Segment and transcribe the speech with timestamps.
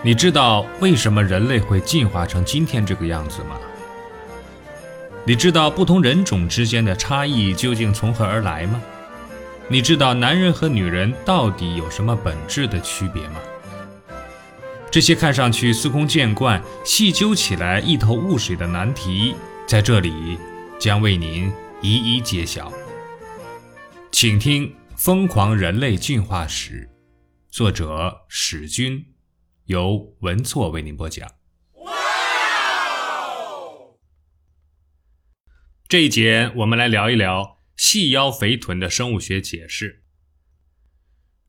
[0.00, 3.58] 你知道为什么人类会进化成今天这个样子吗？
[5.26, 8.80] 你知道不同人种之间的差异究竟从何而来吗？
[9.66, 13.40] 你知道男人和女人到底有什么本质的区别吗？
[14.88, 19.34] 这些看上去司空见惯、细究起来一头雾水的难题，
[19.66, 20.38] 在这里
[20.78, 21.52] 将为您
[21.82, 22.72] 一一揭晓。
[24.12, 26.88] 请听《疯狂人类进化史》，
[27.54, 29.04] 作者史军。
[29.68, 31.30] 由文措为您播讲。
[35.86, 40.04] 这一节我们来聊一聊细腰肥臀的生物学解释。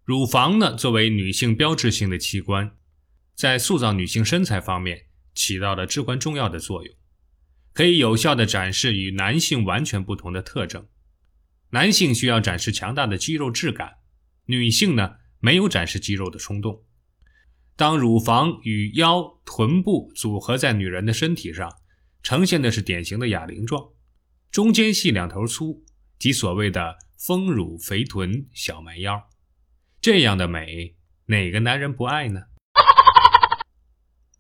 [0.04, 2.76] 乳房呢，作为女性标志性的器官，
[3.36, 6.94] 在塑造女性身材方面起到了至关重要的作用，
[7.72, 10.86] 可以有效的展示与男性完全不同的特征。
[11.70, 14.00] 男性需要展示强大的肌肉质感，
[14.48, 16.84] 女性呢没有展示肌肉的冲动。
[17.79, 21.77] 当乳房与腰、臀部组合在女人的身体上，
[22.21, 23.91] 呈现的是典型的哑铃状，
[24.52, 25.86] 中间细两头粗，
[26.19, 29.30] 即所谓的丰乳肥臀、小蛮腰。
[30.02, 32.47] 这样的美，哪个男人不爱呢？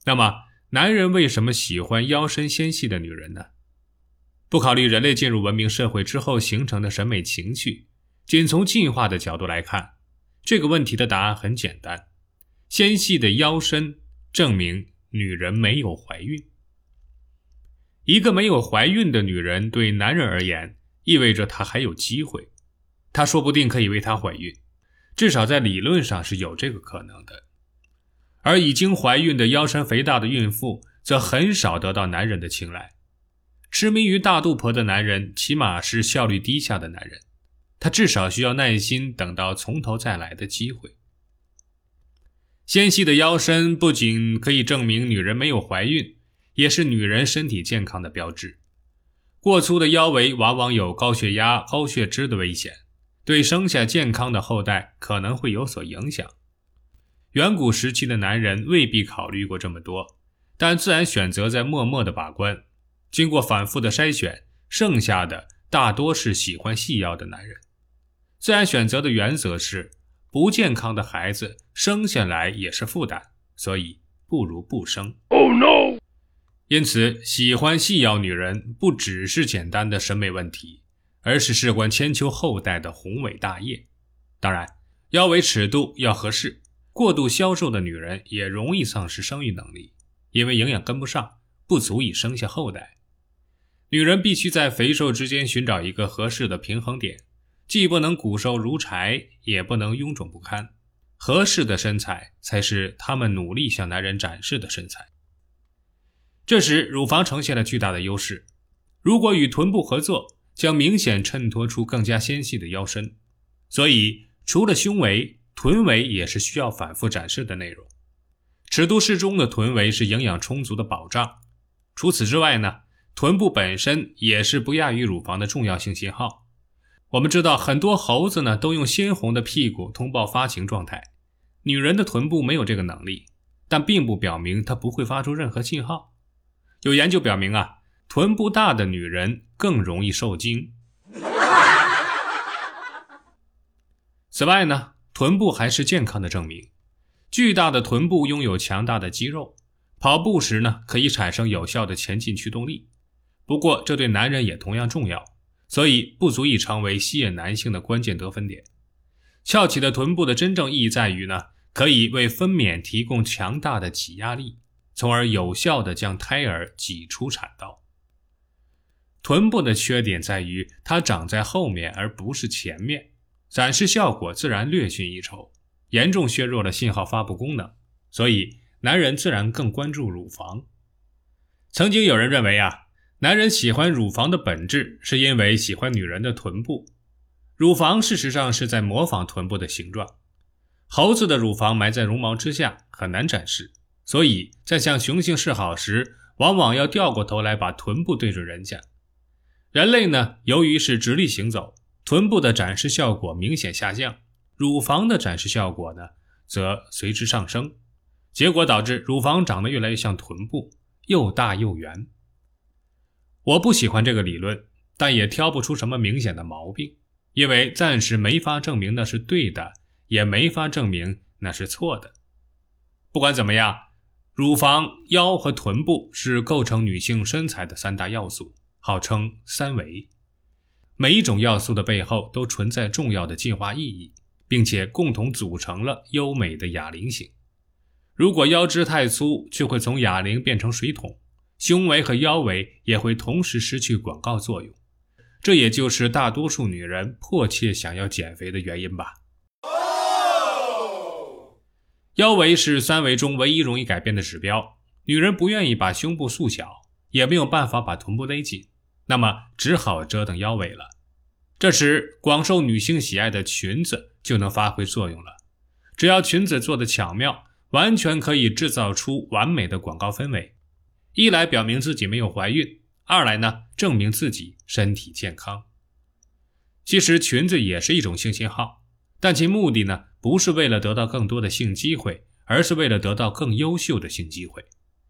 [0.05, 0.33] 那么，
[0.71, 3.51] 男人为什么喜欢腰身纤细的女人呢？
[4.49, 7.87] 不考虑人类进入文明社会之后形成的审美情趣，
[8.25, 9.91] 仅从进化的角度来看，
[10.43, 12.08] 这个问题的答案很简单。
[12.69, 13.99] 纤细的腰身
[14.31, 16.45] 证明女人没有怀孕。
[18.05, 22.49] 一个没有怀孕的女人对男人而言，意味着她还有机会，
[23.11, 24.55] 她说不定可以为她怀孕，
[25.15, 27.47] 至少在理论上是有这个可能的。
[28.41, 32.91] 而已经怀孕的腰身肥大的孕妇，则很少得到男人的青睐。
[33.71, 37.19] 痴迷于大肚婆的男人，起码是效率低下的男人，
[37.79, 40.95] 他至少需要耐心等到从头再来的机会。
[42.69, 46.17] 纤细的腰身不仅可以证明女人没有怀孕，
[46.53, 48.59] 也是女人身体健康的标志。
[49.39, 52.71] 过粗的腰围往往有高血压、高血脂的危险，
[53.25, 56.23] 对生下健康的后代可能会有所影响。
[57.31, 60.19] 远古时期的男人未必考虑过这么多，
[60.55, 62.65] 但自然选择在默默的把关。
[63.09, 67.57] 经过反复的筛选，剩下的大多是喜欢细腰的男人。
[68.37, 69.89] 自然选择的原则是。
[70.31, 73.21] 不健康的孩子生下来也是负担，
[73.55, 75.15] 所以不如不生。
[75.29, 75.97] Oh no！
[76.67, 80.83] 因此，喜欢细腰女人不只是简单的审美问题，
[81.21, 83.87] 而是事关千秋后代的宏伟大业。
[84.39, 84.67] 当然，
[85.09, 86.61] 腰围尺度要合适。
[86.93, 89.93] 过度消瘦的女人也容易丧失生育能力，
[90.31, 92.97] 因为营养跟不上，不足以生下后代。
[93.89, 97.21] 女人必须在肥瘦之间寻找一个合适的平衡点。
[97.69, 100.69] 既不能骨瘦如柴，也不能臃肿不堪，
[101.15, 105.09] 合适的身材才是他们努力向男人展示的身材。
[106.47, 108.47] 这时，乳房呈现了巨大的优势。
[109.03, 113.15] 如果与臀部合作，将明显衬托出更加纤细的腰身。
[113.69, 117.85] 所以，除了胸围，臀围也是需要反复展示的内容。
[118.71, 121.35] 尺度适中的臀围是营养充足的保障。
[121.93, 122.77] 除此之外呢，
[123.13, 126.48] 臀部本身也是不亚于乳房的重要性信号。
[127.13, 131.05] 我们知道很多猴子呢都用鲜红的屁股通报发情状态，
[131.63, 133.25] 女人的臀部没有这个能力，
[133.67, 136.13] 但并不表明它不会发出任何信号。
[136.83, 137.77] 有研究表明啊，
[138.07, 140.73] 臀部大的女人更容易受精。
[144.29, 146.69] 此外呢，臀部还是健康的证明。
[147.31, 149.55] 巨大的臀部拥有强大的肌肉，
[149.99, 152.87] 跑步时呢可以产生有效的前进驱动力。
[153.47, 155.25] 不过这对男人也同样重要。
[155.69, 158.63] 所以不足以成为吸引男性的关键得分点。
[159.43, 161.41] 翘起的臀部的真正意义在于呢，
[161.73, 164.57] 可以为分娩提供强大的挤压力，
[164.95, 167.83] 从而有效地将胎儿挤出产道。
[169.21, 173.11] 臀部的缺点在于它长在后面而不是前面，
[173.47, 175.51] 展示效果自然略逊一筹，
[175.89, 177.71] 严重削弱了信号发布功能。
[178.09, 180.65] 所以男人自然更关注乳房。
[181.69, 182.88] 曾经有人认为啊。
[183.21, 186.85] 男人喜欢乳房的本质，是因为喜欢女人的臀部。
[187.57, 190.07] 乳房事实上是在模仿臀部的形状。
[190.87, 193.73] 猴子的乳房埋在绒毛之下，很难展示，
[194.05, 198.79] 所以在向雄性示好时，往往要掉过头来把臀部对准人家。
[199.71, 201.75] 人类呢，由于是直立行走，
[202.05, 204.15] 臀部的展示效果明显下降，
[204.55, 206.03] 乳房的展示效果呢，
[206.47, 207.73] 则随之上升，
[208.31, 210.71] 结果导致乳房长得越来越像臀部，
[211.07, 212.07] 又大又圆。
[213.43, 214.65] 我不喜欢这个理论，
[214.97, 216.95] 但也挑不出什么明显的毛病，
[217.33, 219.73] 因为暂时没法证明那是对的，
[220.07, 222.13] 也没法证明那是错的。
[223.11, 223.75] 不管怎么样，
[224.35, 230.07] 乳房、腰和臀部是构成女性身材的三大要素，号称三维。
[230.95, 234.13] 每一种要素的背后都存在重要的进化意义，
[234.47, 237.31] 并且共同组成了优美的哑铃型。
[238.13, 241.18] 如果腰肢太粗，就会从哑铃变成水桶，
[241.59, 244.73] 胸围和腰围也会同时失去广告作用。
[245.41, 249.13] 这也就是大多数女人迫切想要减肥的原因吧。
[252.15, 254.77] 腰围是三围中唯一容易改变的指标。
[255.05, 258.67] 女人不愿意把胸部缩小，也没有办法把臀部勒紧，
[259.05, 260.89] 那么只好折腾腰围了。
[261.57, 265.37] 这时，广受女性喜爱的裙子就能发挥作用了。
[265.97, 270.55] 只要裙子做的巧妙，完全可以制造出完美的广告氛围。
[271.13, 275.63] 一来表明自己没有怀孕，二来呢证明自己身体健康。
[276.85, 278.83] 其实裙子也是一种性信号，
[279.19, 280.05] 但其目的呢？
[280.21, 284.65] 不是为了得到更多的性机会，而是为了得到更优秀的性机会，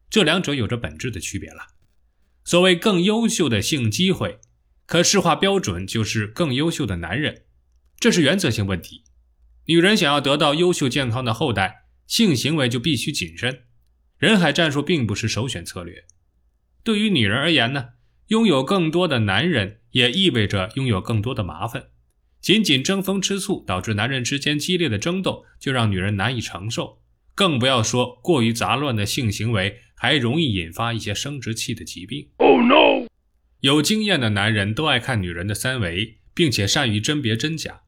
[0.07, 1.69] 这两者有着本质的区别了。
[2.43, 4.39] 所谓更优秀的性机会，
[4.85, 7.45] 可视化标准就是更优秀的男人，
[7.99, 9.03] 这是原则性问题。
[9.65, 13.63] 女人想要得到优秀健康的后代，性行为就必须谨慎。
[14.19, 16.03] 人海战术并不是首选策略。
[16.83, 17.89] 对于女人而言呢，
[18.27, 21.85] 拥有更多的男人也意味着拥有更多的麻烦。
[22.41, 27.01] 仅仅争风吃醋，导致男人之间激烈的争斗，就让女人难以承受。
[27.33, 32.27] 更不要说过于杂乱的性行为，还容易引发一些生殖器的疾病。
[32.37, 33.07] Oh no！
[33.61, 37.81] 有经验的男人都爱看女人的三围，并且善于甄别真假。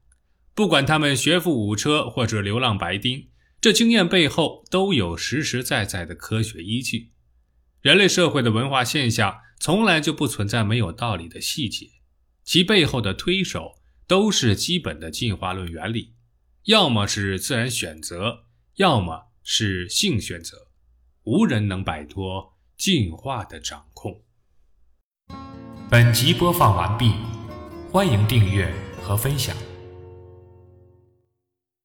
[0.54, 3.28] 不管他们学富五车或者流浪白丁，
[3.62, 7.12] 这经验背后都有实实在在的科学依据。
[7.80, 11.86] 人类社会的文化现象从来就不存在没有道理的细节，
[12.44, 13.80] 其背后的推手。
[14.08, 16.12] 都是基本的进化论原理，
[16.64, 18.44] 要么是自然选择，
[18.74, 20.68] 要么是性选择，
[21.22, 24.22] 无人能摆脱进化的掌控。
[25.88, 27.12] 本集播放完毕，
[27.90, 28.70] 欢迎订阅
[29.00, 29.56] 和分享。